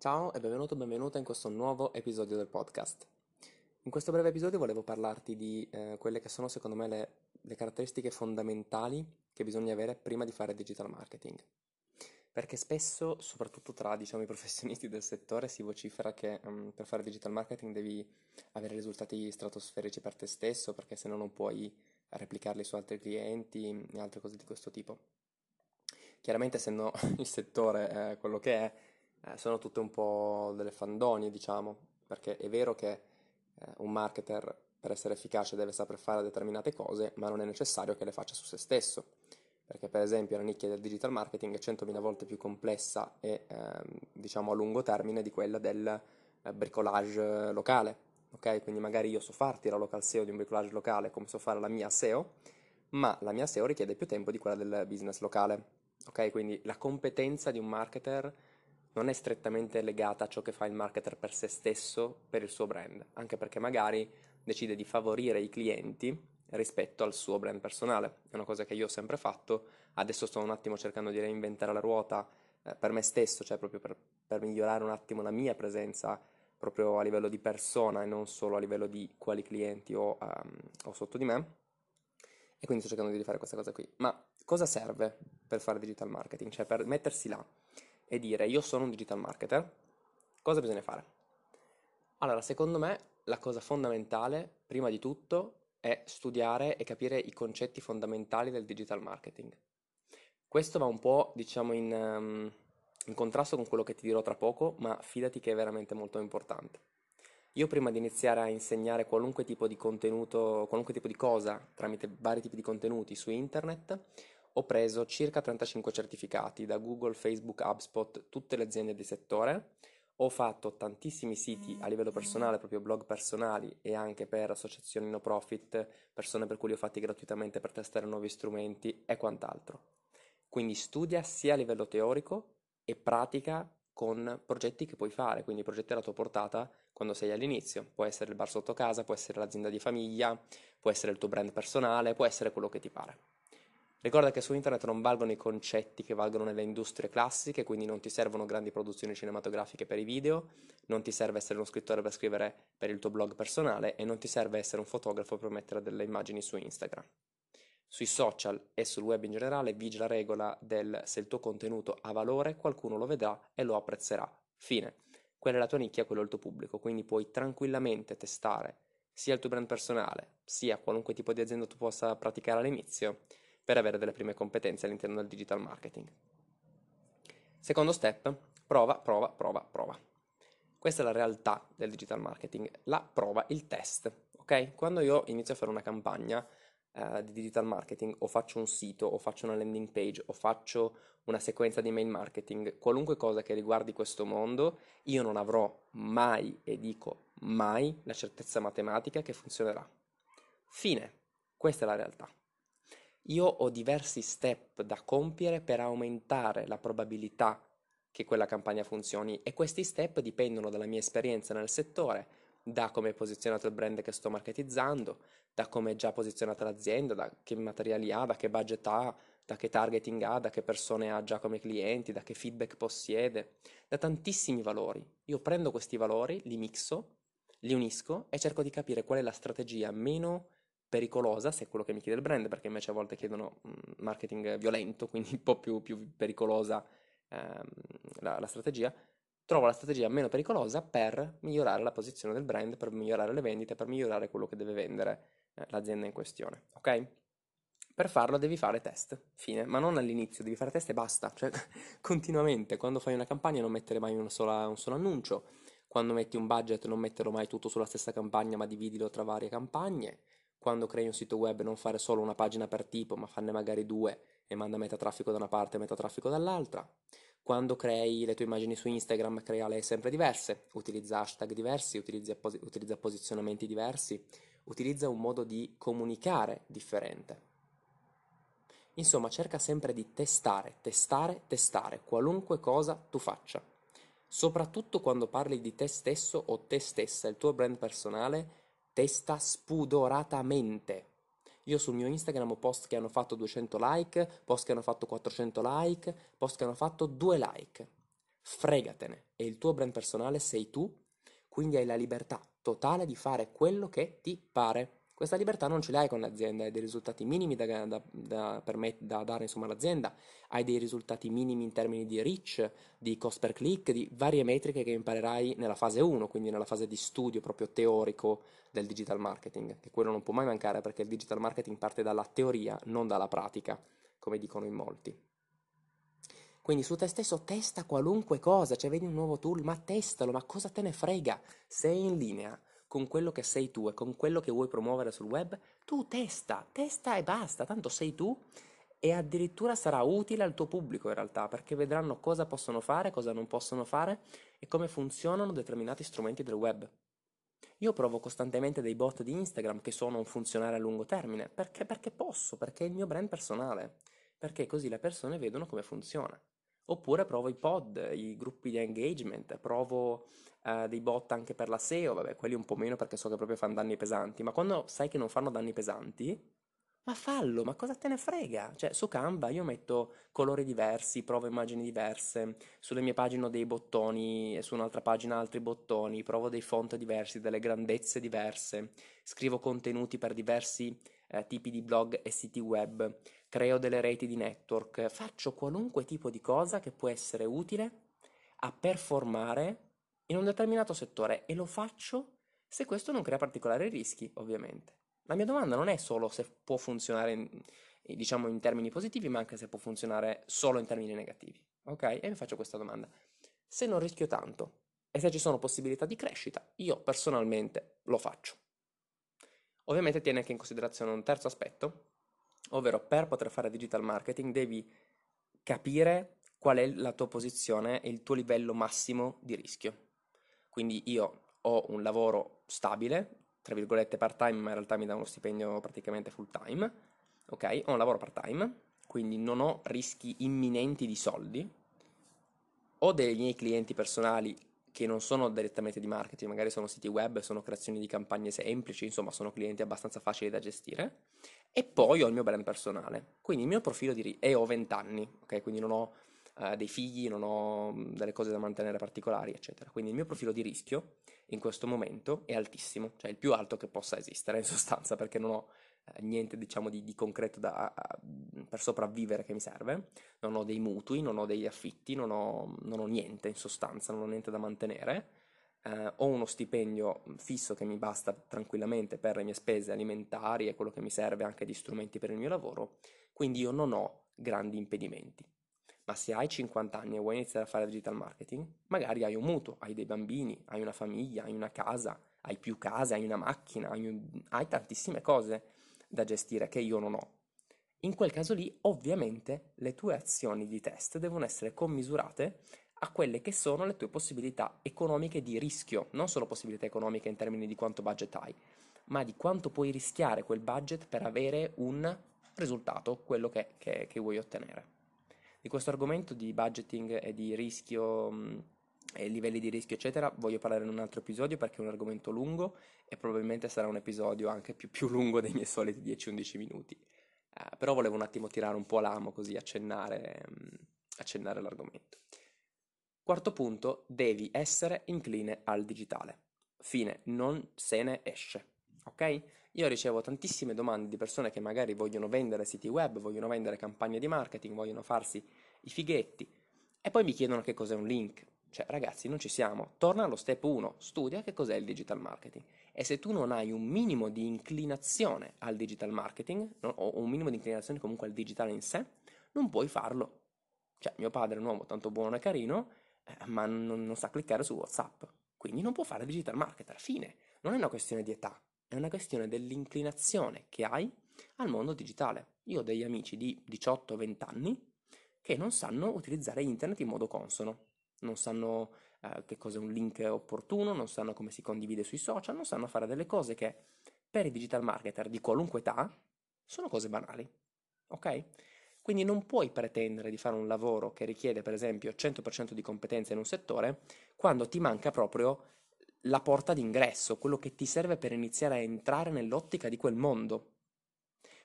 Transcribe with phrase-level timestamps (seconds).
[0.00, 3.06] Ciao e benvenuto o benvenuta in questo nuovo episodio del podcast.
[3.82, 7.08] In questo breve episodio volevo parlarti di eh, quelle che sono secondo me le,
[7.42, 11.36] le, caratteristiche fondamentali che bisogna avere prima di fare digital marketing.
[12.32, 17.02] Perché spesso, soprattutto tra diciamo, i professionisti del settore, si vocifera che um, per fare
[17.02, 18.02] digital marketing devi
[18.52, 21.70] avere risultati stratosferici per te stesso, perché se no non puoi
[22.08, 24.98] replicarli su altri clienti e altre cose di questo tipo.
[26.22, 28.72] Chiaramente essendo il settore eh, quello che è,
[29.26, 34.56] eh, sono tutte un po' delle fandonie, diciamo, perché è vero che eh, un marketer
[34.80, 38.34] per essere efficace deve saper fare determinate cose, ma non è necessario che le faccia
[38.34, 39.04] su se stesso,
[39.66, 43.82] perché per esempio la nicchia del digital marketing è 100.000 volte più complessa e ehm,
[44.12, 46.00] diciamo a lungo termine di quella del
[46.42, 48.08] eh, bricolage locale.
[48.32, 51.38] Ok, quindi magari io so farti la local SEO di un bricolage locale come so
[51.38, 52.32] fare la mia SEO,
[52.90, 55.78] ma la mia SEO richiede più tempo di quella del business locale.
[56.06, 58.32] Ok, quindi la competenza di un marketer
[58.92, 62.50] non è strettamente legata a ciò che fa il marketer per se stesso, per il
[62.50, 64.10] suo brand, anche perché magari
[64.42, 68.16] decide di favorire i clienti rispetto al suo brand personale.
[68.28, 71.72] È una cosa che io ho sempre fatto, adesso sto un attimo cercando di reinventare
[71.72, 72.28] la ruota
[72.62, 76.20] eh, per me stesso, cioè proprio per, per, migliorare un attimo la mia presenza
[76.58, 80.58] proprio a livello di persona e non solo a livello di quali clienti ho, um,
[80.84, 81.58] ho sotto di me.
[82.58, 83.88] E quindi sto cercando di rifare questa cosa qui.
[83.96, 85.16] Ma cosa serve
[85.48, 86.50] per fare digital marketing?
[86.50, 87.42] Cioè per mettersi là
[88.12, 89.72] e dire io sono un digital marketer,
[90.42, 91.04] cosa bisogna fare?
[92.18, 97.80] Allora, secondo me la cosa fondamentale, prima di tutto, è studiare e capire i concetti
[97.80, 99.56] fondamentali del digital marketing.
[100.48, 102.52] Questo va un po', diciamo, in, um,
[103.06, 106.18] in contrasto con quello che ti dirò tra poco, ma fidati che è veramente molto
[106.18, 106.80] importante.
[107.52, 112.10] Io prima di iniziare a insegnare qualunque tipo di contenuto, qualunque tipo di cosa tramite
[112.18, 113.98] vari tipi di contenuti su internet,
[114.52, 119.74] ho preso circa 35 certificati da Google, Facebook, HubSpot, tutte le aziende di settore.
[120.16, 125.20] Ho fatto tantissimi siti a livello personale, proprio blog personali e anche per associazioni no
[125.20, 129.82] profit, persone per cui li ho fatti gratuitamente per testare nuovi strumenti e quant'altro.
[130.48, 135.92] Quindi studia sia a livello teorico e pratica con progetti che puoi fare, quindi progetti
[135.92, 137.86] alla tua portata quando sei all'inizio.
[137.94, 140.38] Può essere il bar sotto casa, può essere l'azienda di famiglia,
[140.80, 143.29] può essere il tuo brand personale, può essere quello che ti pare.
[144.02, 148.00] Ricorda che su internet non valgono i concetti che valgono nelle industrie classiche, quindi non
[148.00, 150.52] ti servono grandi produzioni cinematografiche per i video,
[150.86, 154.18] non ti serve essere uno scrittore per scrivere per il tuo blog personale e non
[154.18, 157.04] ti serve essere un fotografo per mettere delle immagini su Instagram.
[157.86, 161.98] Sui social e sul web in generale vige la regola del se il tuo contenuto
[162.00, 164.30] ha valore, qualcuno lo vedrà e lo apprezzerà.
[164.54, 164.94] Fine.
[165.38, 168.78] Quella è la tua nicchia, quello è il tuo pubblico, quindi puoi tranquillamente testare
[169.12, 173.18] sia il tuo brand personale, sia qualunque tipo di azienda tu possa praticare all'inizio
[173.70, 176.10] per avere delle prime competenze all'interno del digital marketing.
[177.60, 178.34] Secondo step,
[178.66, 179.96] prova, prova, prova, prova.
[180.76, 184.12] Questa è la realtà del digital marketing, la prova, il test.
[184.38, 184.74] Ok?
[184.74, 186.44] Quando io inizio a fare una campagna
[186.90, 190.96] eh, di digital marketing o faccio un sito o faccio una landing page o faccio
[191.26, 196.58] una sequenza di mail marketing, qualunque cosa che riguardi questo mondo, io non avrò mai,
[196.64, 199.88] e dico mai, la certezza matematica che funzionerà.
[200.70, 201.18] Fine.
[201.56, 202.28] Questa è la realtà.
[203.24, 207.62] Io ho diversi step da compiere per aumentare la probabilità
[208.10, 212.26] che quella campagna funzioni e questi step dipendono dalla mia esperienza nel settore,
[212.62, 215.18] da come è posizionato il brand che sto marketizzando,
[215.54, 219.14] da come è già posizionata l'azienda, da che materiali ha, da che budget ha,
[219.44, 223.54] da che targeting ha, da che persone ha già come clienti, da che feedback possiede,
[223.88, 225.04] da tantissimi valori.
[225.26, 227.16] Io prendo questi valori, li mixo,
[227.60, 230.46] li unisco e cerco di capire qual è la strategia meno
[230.90, 233.72] pericolosa, se è quello che mi chiede il brand, perché invece a volte chiedono mm,
[233.98, 236.84] marketing violento, quindi un po' più, più pericolosa
[237.28, 237.64] ehm,
[238.20, 238.92] la, la, strategia,
[239.46, 243.74] trovo la strategia meno pericolosa per migliorare la posizione del brand, per migliorare le vendite,
[243.74, 247.06] per migliorare quello che deve vendere eh, l'azienda in questione, ok?
[247.94, 251.50] Per farlo devi fare test, fine, ma non all'inizio, devi fare test e basta, cioè
[252.02, 255.44] continuamente, quando fai una campagna non mettere mai sola, un solo annuncio,
[255.86, 259.48] quando metti un budget non metterlo mai tutto sulla stessa campagna ma dividilo tra varie
[259.48, 260.18] campagne,
[260.60, 263.86] quando crei un sito web non fare solo una pagina per tipo, ma farne magari
[263.86, 266.86] due e manda metatraffico da una parte e metatraffico dall'altra.
[267.42, 272.96] Quando crei le tue immagini su Instagram, creale sempre diverse, utilizza hashtag diversi, utilizza, utilizza
[272.98, 274.22] posizionamenti diversi,
[274.64, 277.48] utilizza un modo di comunicare differente.
[278.94, 283.62] Insomma, cerca sempre di testare, testare, testare, qualunque cosa tu faccia.
[284.28, 288.59] Soprattutto quando parli di te stesso o te stessa, il tuo brand personale,
[288.92, 291.08] testa spudoratamente.
[291.64, 295.06] Io sul mio Instagram ho post che hanno fatto 200 like, post che hanno fatto
[295.06, 297.88] 400 like, post che hanno fatto 2 like.
[298.42, 300.92] fregatene, è il tuo brand personale, sei tu,
[301.48, 304.99] quindi hai la libertà totale di fare quello che ti pare.
[305.20, 309.02] Questa libertà non ce l'hai con l'azienda, hai dei risultati minimi da, da, da, permet-
[309.02, 310.14] da dare insomma, all'azienda,
[310.48, 314.82] hai dei risultati minimi in termini di reach, di cost per click, di varie metriche
[314.82, 319.78] che imparerai nella fase 1, quindi nella fase di studio proprio teorico del digital marketing,
[319.78, 323.28] che quello non può mai mancare perché il digital marketing parte dalla teoria, non dalla
[323.28, 323.78] pratica,
[324.18, 325.14] come dicono in molti.
[326.62, 330.42] Quindi su te stesso testa qualunque cosa, cioè vedi un nuovo tool, ma testalo, ma
[330.44, 331.38] cosa te ne frega?
[331.66, 332.58] Sei in linea
[332.90, 336.66] con quello che sei tu e con quello che vuoi promuovere sul web, tu testa,
[336.72, 338.36] testa e basta, tanto sei tu
[338.98, 343.32] e addirittura sarà utile al tuo pubblico in realtà, perché vedranno cosa possono fare, cosa
[343.32, 344.22] non possono fare
[344.58, 346.90] e come funzionano determinati strumenti del web.
[347.78, 351.84] Io provo costantemente dei bot di Instagram che sono un funzionare a lungo termine, perché?
[351.84, 353.98] Perché posso, perché è il mio brand personale,
[354.36, 356.36] perché così le persone vedono come funziona.
[356.90, 360.26] Oppure provo i pod, i gruppi di engagement, provo
[360.64, 363.36] eh, dei bot anche per la SEO, vabbè, quelli un po' meno perché so che
[363.36, 366.58] proprio fanno danni pesanti, ma quando sai che non fanno danni pesanti,
[367.04, 368.74] ma fallo, ma cosa te ne frega?
[368.76, 373.66] Cioè, su Canva io metto colori diversi, provo immagini diverse, sulle mie pagine ho dei
[373.66, 379.58] bottoni e su un'altra pagina altri bottoni, provo dei font diversi, delle grandezze diverse, scrivo
[379.60, 381.00] contenuti per diversi
[381.30, 383.18] eh, tipi di blog e siti web,
[383.48, 388.08] creo delle reti di network, faccio qualunque tipo di cosa che può essere utile
[388.62, 389.88] a performare
[390.26, 394.94] in un determinato settore e lo faccio se questo non crea particolari rischi, ovviamente.
[395.24, 397.48] La mia domanda non è solo se può funzionare in,
[398.02, 401.60] diciamo in termini positivi, ma anche se può funzionare solo in termini negativi.
[401.84, 402.18] Ok?
[402.20, 403.08] E mi faccio questa domanda.
[403.66, 404.78] Se non rischio tanto
[405.10, 408.54] e se ci sono possibilità di crescita, io personalmente lo faccio.
[409.90, 412.04] Ovviamente tieni anche in considerazione un terzo aspetto,
[412.70, 414.88] ovvero per poter fare digital marketing devi
[415.64, 420.08] capire qual è la tua posizione e il tuo livello massimo di rischio.
[420.68, 425.16] Quindi io ho un lavoro stabile, tra virgolette part time, ma in realtà mi dà
[425.16, 426.92] uno stipendio praticamente full time,
[427.46, 427.82] ok?
[427.86, 431.68] Ho un lavoro part time, quindi non ho rischi imminenti di soldi,
[432.98, 434.56] ho dei miei clienti personali
[434.92, 439.04] che non sono direttamente di marketing, magari sono siti web, sono creazioni di campagne semplici,
[439.04, 441.18] insomma sono clienti abbastanza facili da gestire,
[441.72, 444.38] e poi ho il mio brand personale, quindi il mio profilo di...
[444.40, 445.62] e ho 20 anni, ok?
[445.62, 446.12] Quindi non ho
[446.58, 449.90] eh, dei figli, non ho mm, delle cose da mantenere particolari, eccetera.
[449.90, 451.14] Quindi il mio profilo di rischio
[451.46, 455.38] in questo momento è altissimo, cioè il più alto che possa esistere in sostanza, perché
[455.38, 455.68] non ho
[456.20, 457.92] niente diciamo di, di concreto da,
[458.68, 460.10] per sopravvivere che mi serve,
[460.40, 464.12] non ho dei mutui, non ho degli affitti, non ho, non ho niente in sostanza,
[464.12, 465.38] non ho niente da mantenere.
[465.82, 470.74] Uh, ho uno stipendio fisso che mi basta tranquillamente per le mie spese alimentari e
[470.74, 472.96] quello che mi serve anche di strumenti per il mio lavoro,
[473.32, 475.42] quindi io non ho grandi impedimenti.
[476.04, 479.44] Ma se hai 50 anni e vuoi iniziare a fare digital marketing, magari hai un
[479.44, 483.36] mutuo, hai dei bambini, hai una famiglia, hai una casa, hai più case, hai una
[483.36, 484.20] macchina, hai, un...
[484.50, 485.62] hai tantissime cose
[486.10, 487.28] da gestire che io non ho.
[488.00, 492.60] In quel caso lì, ovviamente, le tue azioni di test devono essere commisurate
[493.02, 497.36] a quelle che sono le tue possibilità economiche di rischio, non solo possibilità economiche in
[497.36, 498.54] termini di quanto budget hai,
[499.04, 502.18] ma di quanto puoi rischiare quel budget per avere un
[502.54, 504.98] risultato, quello che, che, che vuoi ottenere.
[505.60, 508.64] Di questo argomento di budgeting e di rischio
[509.14, 512.76] livelli di rischio eccetera voglio parlare in un altro episodio perché è un argomento lungo
[513.04, 516.96] e probabilmente sarà un episodio anche più, più lungo dei miei soliti 10-11 minuti.
[517.50, 520.76] Uh, però volevo un attimo tirare un po' l'amo così accennare, mh,
[521.18, 522.18] accennare l'argomento.
[523.22, 526.38] Quarto punto, devi essere incline al digitale.
[526.78, 528.64] Fine, non se ne esce.
[529.04, 529.42] Ok?
[529.74, 534.18] Io ricevo tantissime domande di persone che magari vogliono vendere siti web, vogliono vendere campagne
[534.18, 535.44] di marketing, vogliono farsi
[535.82, 536.48] i fighetti
[537.00, 538.44] e poi mi chiedono che cos'è un link.
[538.70, 539.94] Cioè, ragazzi, non ci siamo.
[539.98, 542.64] Torna allo step 1, studia che cos'è il digital marketing.
[542.92, 547.50] E se tu non hai un minimo di inclinazione al digital marketing, o un minimo
[547.50, 549.04] di inclinazione comunque al digitale in sé,
[549.52, 550.38] non puoi farlo.
[550.98, 552.88] Cioè, mio padre è un uomo tanto buono e carino,
[553.24, 555.24] eh, ma non, non sa cliccare su WhatsApp.
[555.56, 556.98] Quindi non può fare digital marketer.
[557.00, 557.36] Fine.
[557.62, 558.58] Non è una questione di età,
[558.88, 561.10] è una questione dell'inclinazione che hai
[561.56, 562.58] al mondo digitale.
[562.64, 564.88] Io ho degli amici di 18-20 anni
[565.42, 567.88] che non sanno utilizzare internet in modo consono,
[568.20, 572.54] non sanno eh, che cos'è un link opportuno, non sanno come si condivide sui social,
[572.54, 573.74] non sanno fare delle cose che
[574.30, 576.16] per i digital marketer di qualunque età
[576.64, 577.48] sono cose banali.
[578.08, 578.44] Ok?
[579.02, 583.32] Quindi non puoi pretendere di fare un lavoro che richiede per esempio 100% di competenza
[583.32, 584.00] in un settore
[584.36, 585.64] quando ti manca proprio
[586.24, 590.72] la porta d'ingresso, quello che ti serve per iniziare a entrare nell'ottica di quel mondo.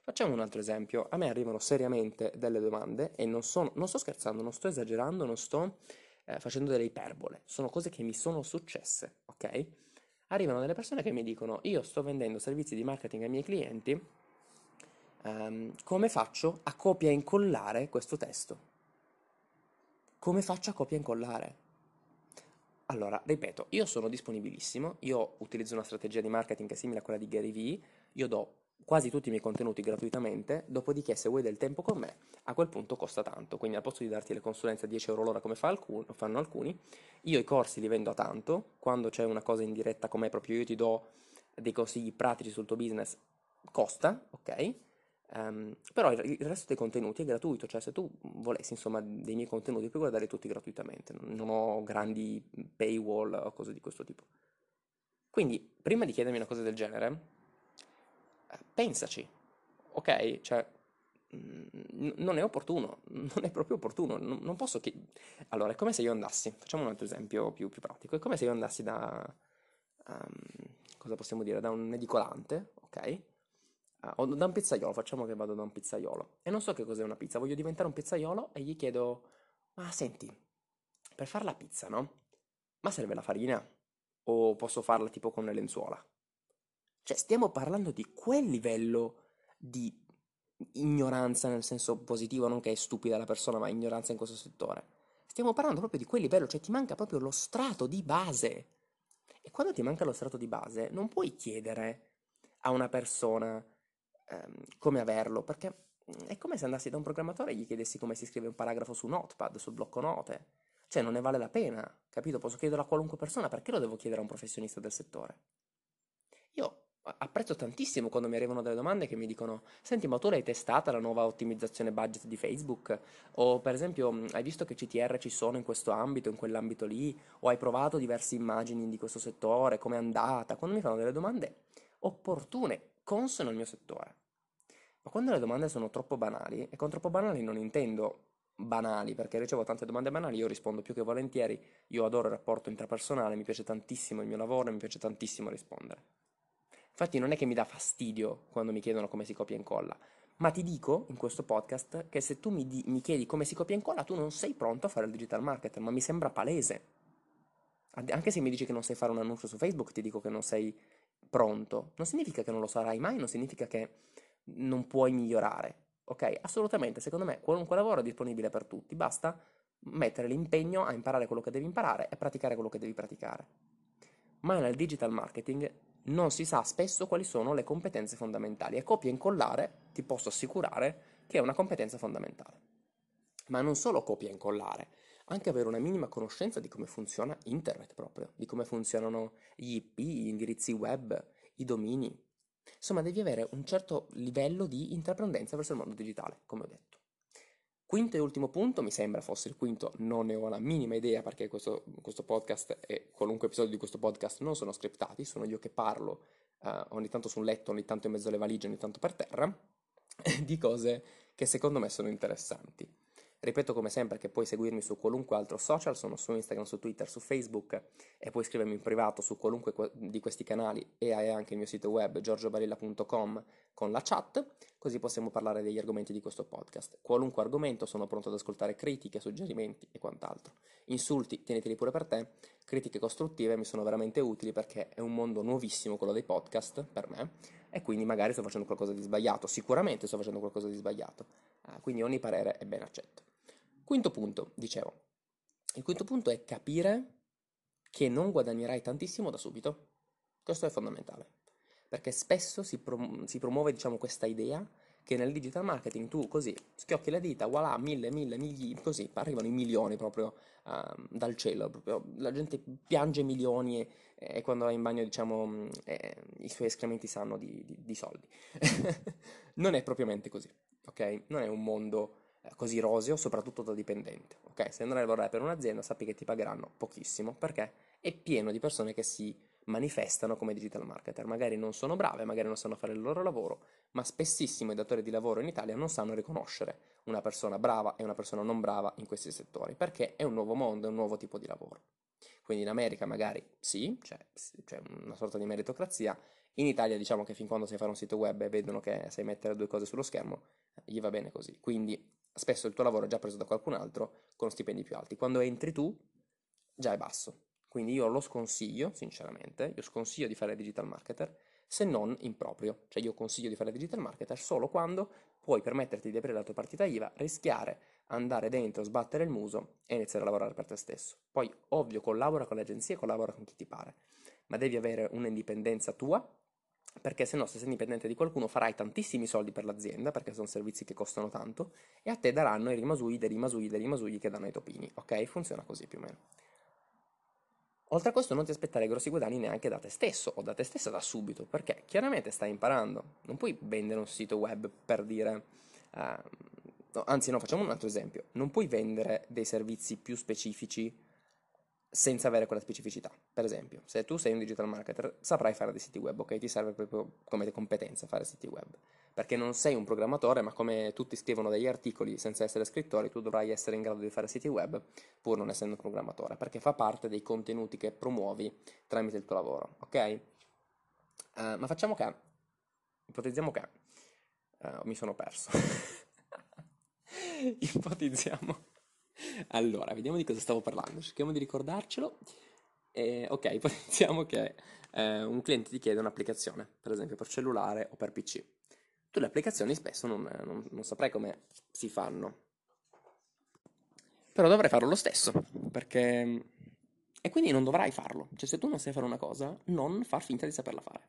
[0.01, 1.07] Facciamo un altro esempio.
[1.09, 5.25] A me arrivano seriamente delle domande e non, sono, non sto scherzando, non sto esagerando,
[5.25, 5.77] non sto
[6.25, 9.65] eh, facendo delle iperbole, sono cose che mi sono successe, ok?
[10.27, 14.00] Arrivano delle persone che mi dicono, io sto vendendo servizi di marketing ai miei clienti,
[15.24, 18.74] um, come faccio a copia e incollare questo testo?
[20.17, 21.55] Come faccio a copia e incollare?
[22.88, 27.01] Allora, ripeto, io sono disponibilissimo, io utilizzo una strategia di marketing che è simile a
[27.01, 27.79] quella di Gary Vee,
[28.13, 28.53] io do
[28.85, 32.67] quasi tutti i miei contenuti gratuitamente, dopodiché se vuoi del tempo con me, a quel
[32.67, 35.55] punto costa tanto, quindi al posto di darti le consulenze a 10 euro l'ora come
[35.55, 36.79] fa alcun, fanno alcuni,
[37.21, 40.29] io i corsi li vendo a tanto, quando c'è una cosa in diretta con me
[40.29, 41.09] proprio io ti do
[41.55, 43.17] dei consigli pratici sul tuo business,
[43.71, 44.73] costa, ok?
[45.33, 49.47] Um, però il, resto dei contenuti è gratuito, cioè se tu volessi insomma dei miei
[49.47, 52.43] contenuti puoi guardare tutti gratuitamente, non ho grandi
[52.75, 54.23] paywall o cose di questo tipo.
[55.31, 57.33] Quindi prima di chiedermi una cosa del genere,
[58.75, 59.27] pensaci,
[59.94, 60.41] ok?
[60.41, 60.67] Cioè,
[61.36, 64.94] mm, non è opportuno, non è proprio opportuno, non, non posso che...
[65.50, 68.38] Allora, è come se io andassi, facciamo un altro esempio più, più pratico, è come
[68.38, 69.34] se io andassi da...
[70.08, 71.60] Um, cosa possiamo dire?
[71.62, 73.22] Da un edicolante, ok?
[74.01, 76.84] Uh, o da un pizzaiolo, facciamo che vado da un pizzaiolo e non so che
[76.84, 79.24] cos'è una pizza, voglio diventare un pizzaiolo e gli chiedo,
[79.75, 80.29] ma senti,
[81.15, 82.12] per fare la pizza, no?
[82.82, 83.65] Ma serve la farina?
[84.25, 86.03] O posso farla tipo con le lenzuola?
[87.05, 89.17] Cioè, stiamo parlando di quel livello
[89.59, 89.95] di
[90.74, 94.88] ignoranza nel senso positivo, non che è stupida la persona, ma ignoranza in questo settore.
[95.27, 98.69] Stiamo parlando proprio di quel livello, cioè ti manca proprio lo strato di base.
[99.39, 102.07] E quando ti manca lo strato di base, non puoi chiedere
[102.62, 103.63] a una persona
[104.25, 105.75] ehm, come averlo, perché
[106.25, 108.93] è come se andassi da un programmatore e gli chiedessi come si scrive un paragrafo
[108.93, 110.45] su Notepad, sul blocco note.
[110.88, 112.39] Cioè, non ne vale la pena, capito?
[112.39, 115.38] Posso chiederlo a qualunque persona, perché lo devo chiedere a un professionista del settore?
[116.53, 116.84] Io
[117.17, 120.91] apprezzo tantissimo quando mi arrivano delle domande che mi dicono senti ma tu l'hai testata
[120.91, 122.97] la nuova ottimizzazione budget di Facebook?
[123.33, 127.17] O per esempio hai visto che CTR ci sono in questo ambito in quell'ambito lì?
[127.41, 129.77] O hai provato diverse immagini di questo settore?
[129.77, 130.55] Com'è andata?
[130.55, 131.63] Quando mi fanno delle domande
[132.00, 134.15] opportune consone al mio settore.
[135.03, 138.24] Ma quando le domande sono troppo banali e con troppo banali non intendo
[138.55, 141.62] banali perché ricevo tante domande banali io rispondo più che volentieri.
[141.88, 145.50] Io adoro il rapporto intrapersonale mi piace tantissimo il mio lavoro e mi piace tantissimo
[145.50, 146.25] rispondere
[146.97, 149.97] Infatti non è che mi dà fastidio quando mi chiedono come si copia e incolla,
[150.37, 153.53] ma ti dico in questo podcast che se tu mi, di- mi chiedi come si
[153.53, 156.29] copia e incolla, tu non sei pronto a fare il digital marketer, ma mi sembra
[156.29, 156.93] palese.
[157.91, 160.29] Anche se mi dici che non sai fare un annuncio su Facebook, ti dico che
[160.29, 160.73] non sei
[161.29, 161.91] pronto.
[161.97, 163.89] Non significa che non lo sarai mai, non significa che
[164.45, 165.75] non puoi migliorare.
[166.05, 166.39] Ok?
[166.43, 169.37] Assolutamente, secondo me qualunque lavoro è disponibile per tutti, basta
[169.79, 173.45] mettere l'impegno a imparare quello che devi imparare e praticare quello che devi praticare.
[174.41, 175.69] Ma nel digital marketing
[176.05, 180.29] non si sa spesso quali sono le competenze fondamentali e copia e incollare ti posso
[180.29, 182.62] assicurare che è una competenza fondamentale.
[183.47, 184.89] Ma non solo copia e incollare,
[185.25, 190.00] anche avere una minima conoscenza di come funziona internet proprio, di come funzionano gli IP,
[190.00, 191.24] gli indirizzi web,
[191.55, 192.24] i domini.
[192.75, 196.94] Insomma, devi avere un certo livello di intraprendenza verso il mondo digitale, come ho detto.
[197.85, 201.21] Quinto e ultimo punto, mi sembra fosse il quinto, non ne ho la minima idea
[201.21, 205.59] perché questo, questo podcast e qualunque episodio di questo podcast non sono scriptati, sono io
[205.59, 206.21] che parlo
[206.61, 209.13] uh, ogni tanto su un letto, ogni tanto in mezzo alle valigie, ogni tanto per
[209.13, 209.55] terra,
[210.43, 211.03] di cose
[211.35, 213.04] che secondo me sono interessanti.
[213.45, 217.07] Ripeto come sempre che puoi seguirmi su qualunque altro social, sono su Instagram, su Twitter,
[217.07, 217.79] su Facebook
[218.17, 221.67] e puoi scrivermi in privato su qualunque di questi canali e hai anche il mio
[221.67, 223.43] sito web giorgiobarilla.com
[223.75, 224.43] con la chat,
[224.79, 226.97] così possiamo parlare degli argomenti di questo podcast.
[227.01, 230.53] Qualunque argomento sono pronto ad ascoltare critiche, suggerimenti e quant'altro.
[230.85, 232.29] Insulti, teneteli pure per te,
[232.65, 237.07] critiche costruttive mi sono veramente utili perché è un mondo nuovissimo quello dei podcast per
[237.09, 237.33] me
[237.69, 241.25] e quindi magari sto facendo qualcosa di sbagliato, sicuramente sto facendo qualcosa di sbagliato,
[241.61, 243.33] ah, quindi ogni parere è ben accetto.
[243.85, 244.93] Quinto punto, dicevo.
[245.75, 247.17] Il quinto punto è capire
[247.91, 249.89] che non guadagnerai tantissimo da subito.
[250.41, 251.27] Questo è fondamentale,
[251.87, 254.67] perché spesso si, prom- si promuove diciamo, questa idea
[255.03, 259.45] che nel digital marketing tu così schiocchi le dita, voilà, mille, mille, migli, così arrivano
[259.45, 264.71] i milioni proprio uh, dal cielo, proprio, la gente piange milioni e, e quando va
[264.71, 268.27] in bagno diciamo eh, i suoi escrementi sanno di, di, di soldi.
[269.55, 270.49] non è propriamente così,
[270.85, 271.21] ok?
[271.27, 272.25] Non è un mondo
[272.55, 274.37] così roseo, soprattutto da dipendente.
[274.43, 278.51] Ok, se andrai a lavorare per un'azienda sappi che ti pagheranno pochissimo perché è pieno
[278.51, 281.25] di persone che si manifestano come digital marketer.
[281.25, 283.61] Magari non sono brave, magari non sanno fare il loro lavoro,
[283.91, 288.03] ma spessissimo i datori di lavoro in Italia non sanno riconoscere una persona brava e
[288.03, 291.17] una persona non brava in questi settori perché è un nuovo mondo, è un nuovo
[291.17, 291.81] tipo di lavoro.
[292.43, 294.17] Quindi in America magari sì, c'è,
[294.63, 296.17] c'è una sorta di meritocrazia,
[296.55, 299.23] in Italia diciamo che fin quando sai fare un sito web e vedono che sai
[299.23, 300.41] mettere due cose sullo schermo,
[300.85, 301.57] gli va bene così.
[301.59, 305.15] Quindi spesso il tuo lavoro è già preso da qualcun altro con stipendi più alti.
[305.15, 305.95] Quando entri tu,
[306.73, 307.39] già è basso.
[307.67, 311.35] Quindi io lo sconsiglio, sinceramente, io sconsiglio di fare digital marketer
[311.67, 312.83] se non in proprio.
[312.87, 316.53] Cioè io consiglio di fare digital marketer solo quando puoi permetterti di aprire la tua
[316.53, 321.17] partita IVA, rischiare, andare dentro, sbattere il muso e iniziare a lavorare per te stesso.
[321.31, 323.95] Poi, ovvio, collabora con le agenzie, collabora con chi ti pare,
[324.47, 326.25] ma devi avere un'indipendenza tua
[327.01, 330.47] perché se no se sei dipendente di qualcuno farai tantissimi soldi per l'azienda perché sono
[330.47, 331.71] servizi che costano tanto
[332.01, 335.23] e a te daranno i rimasui dei rimasui dei rimasui che danno ai topini, ok?
[335.25, 336.17] Funziona così più o meno.
[337.89, 340.63] Oltre a questo non ti aspettare grossi guadagni neanche da te stesso o da te
[340.63, 343.03] stessa da subito, perché chiaramente stai imparando.
[343.21, 345.43] Non puoi vendere un sito web per dire...
[345.95, 348.25] Uh, anzi no, facciamo un altro esempio.
[348.33, 350.93] Non puoi vendere dei servizi più specifici
[351.95, 353.09] senza avere quella specificità.
[353.33, 356.37] Per esempio, se tu sei un digital marketer, saprai fare dei siti web, ok?
[356.37, 358.67] Ti serve proprio come competenza fare siti web.
[359.13, 363.21] Perché non sei un programmatore, ma come tutti scrivono degli articoli senza essere scrittori, tu
[363.21, 364.81] dovrai essere in grado di fare siti web
[365.21, 368.53] pur non essendo un programmatore, perché fa parte dei contenuti che promuovi
[368.87, 370.19] tramite il tuo lavoro, ok?
[371.37, 372.13] Uh, ma facciamo che,
[373.05, 373.69] ipotizziamo che,
[374.57, 375.49] uh, mi sono perso.
[377.57, 378.75] ipotizziamo
[379.50, 382.17] allora, vediamo di cosa stavo parlando, cerchiamo di ricordarcelo.
[382.91, 384.55] Eh, ok, ipotizziamo che
[384.91, 388.43] eh, un cliente ti chiede un'applicazione, per esempio per cellulare o per PC.
[389.12, 392.43] Tu le applicazioni spesso non, non, non saprai come si fanno,
[394.36, 395.31] però dovrai farlo lo stesso,
[395.72, 396.43] perché...
[397.22, 398.27] E quindi non dovrai farlo.
[398.36, 401.07] Cioè, se tu non sai fare una cosa, non far finta di saperla fare.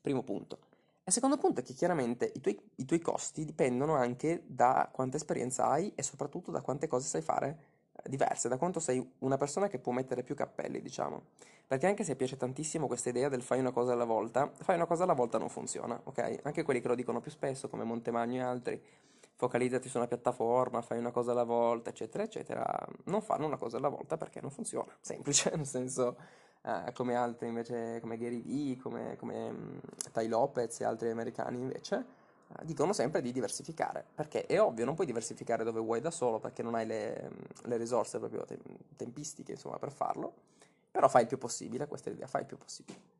[0.00, 0.58] Primo punto.
[1.06, 5.18] E secondo punto è che chiaramente i tuoi, i tuoi, costi dipendono anche da quanta
[5.18, 7.58] esperienza hai e soprattutto da quante cose sai fare
[7.92, 11.24] eh, diverse, da quanto sei una persona che può mettere più cappelli, diciamo.
[11.66, 14.86] Perché anche se piace tantissimo questa idea del fai una cosa alla volta, fai una
[14.86, 16.40] cosa alla volta non funziona, ok?
[16.42, 18.82] Anche quelli che lo dicono più spesso, come Montemagno e altri,
[19.36, 23.76] focalizzati su una piattaforma, fai una cosa alla volta, eccetera, eccetera, non fanno una cosa
[23.76, 26.16] alla volta perché non funziona, semplice, nel senso
[26.64, 29.80] eh, come altri invece, come Gary Vee, come, come um,
[30.28, 32.04] Lopez e altri americani invece,
[32.58, 36.38] eh, dicono sempre di diversificare, perché è ovvio, non puoi diversificare dove vuoi da solo
[36.38, 37.30] perché non hai le,
[37.64, 38.58] le risorse proprio te-
[38.96, 40.32] tempistiche insomma, per farlo,
[40.90, 43.12] però fai il più possibile, questa è l'idea, fai il più possibile.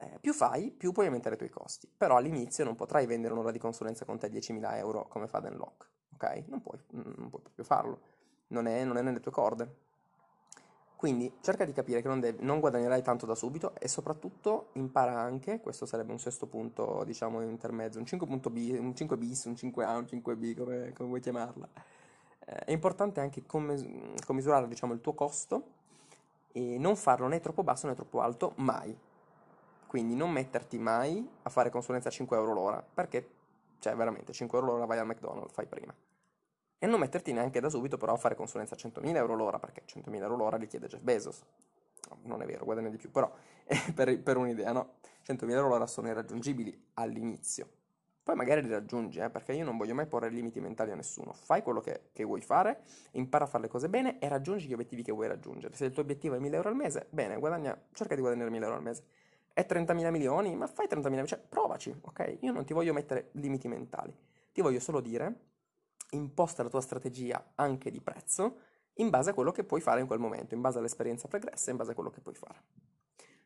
[0.00, 3.50] Eh, più fai, più puoi aumentare i tuoi costi, però all'inizio non potrai vendere un'ora
[3.50, 6.44] di consulenza con te 10.000 euro come fa Dan Lock, ok?
[6.46, 8.00] Non puoi, non puoi proprio farlo,
[8.48, 9.86] non è, non è nelle tue corde.
[10.98, 15.16] Quindi cerca di capire che non, devi, non, guadagnerai tanto da subito e soprattutto impara
[15.16, 19.96] anche, questo sarebbe un sesto punto, diciamo, intermezzo, un 5.b, un 5 bis, un 5A,
[19.96, 21.68] un 5B, come, come vuoi chiamarla.
[22.40, 23.86] Eh, è importante anche commis-
[24.26, 25.66] commisurare, diciamo, il tuo costo
[26.50, 28.92] e non farlo né troppo basso né troppo alto, mai.
[29.86, 33.30] Quindi non metterti mai a fare consulenza a 5 euro l'ora, perché,
[33.78, 35.94] cioè veramente, 5 euro l'ora vai al McDonald's, fai prima
[36.78, 39.82] e non metterti neanche da subito però a fare consulenza a 100.000 euro l'ora, perché
[39.84, 41.42] 100.000 euro l'ora li chiede Jeff Bezos.
[42.22, 43.30] non è vero, guadagna di più, però
[43.94, 44.94] per, per, un'idea, no?
[45.26, 47.68] 100.000 euro l'ora sono irraggiungibili all'inizio.
[48.22, 51.32] Poi magari li raggiungi, eh, perché io non voglio mai porre limiti mentali a nessuno.
[51.32, 54.74] Fai quello che, che, vuoi fare, impara a fare le cose bene e raggiungi gli
[54.74, 55.74] obiettivi che vuoi raggiungere.
[55.74, 58.62] Se il tuo obiettivo è 1.000 euro al mese, bene, guadagna, cerca di guadagnare 1.000
[58.62, 59.04] euro al mese.
[59.54, 60.54] È 30.000 milioni?
[60.54, 62.36] Ma fai 30.000, cioè provaci, ok?
[62.40, 64.14] Io non ti voglio mettere limiti mentali.
[64.52, 65.34] Ti voglio solo dire
[66.10, 68.58] imposta la tua strategia anche di prezzo
[68.94, 71.76] in base a quello che puoi fare in quel momento, in base all'esperienza pregressa, in
[71.76, 72.62] base a quello che puoi fare.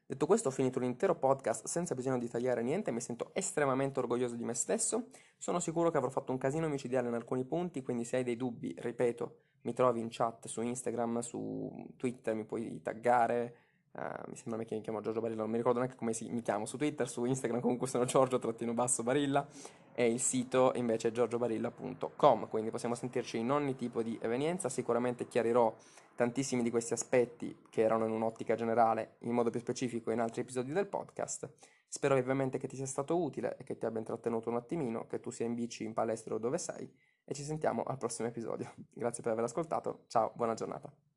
[0.07, 3.98] Detto questo, ho finito un intero podcast senza bisogno di tagliare niente, mi sento estremamente
[3.98, 5.09] orgoglioso di me stesso.
[5.38, 8.37] Sono sicuro che avrò fatto un casino micidiale in alcuni punti, quindi se hai dei
[8.37, 13.57] dubbi, ripeto, mi trovi in chat su Instagram, su Twitter, mi puoi taggare,
[13.94, 16.40] Uh, mi sembra che mi chiamo Giorgio Barilla, non mi ricordo neanche come si, mi
[16.40, 19.46] chiamo su Twitter, su Instagram comunque sono Giorgio-Barilla
[19.94, 25.26] e il sito invece è giorgiobarilla.com, quindi possiamo sentirci in ogni tipo di evenienza, sicuramente
[25.26, 25.74] chiarirò
[26.14, 30.42] tantissimi di questi aspetti che erano in un'ottica generale in modo più specifico in altri
[30.42, 31.48] episodi del podcast.
[31.88, 35.20] Spero ovviamente che ti sia stato utile e che ti abbia intrattenuto un attimino, che
[35.20, 36.90] tu sia in bici, in palestra o dove sei
[37.24, 38.72] e ci sentiamo al prossimo episodio.
[38.92, 41.12] Grazie per aver ascoltato, ciao, buona giornata.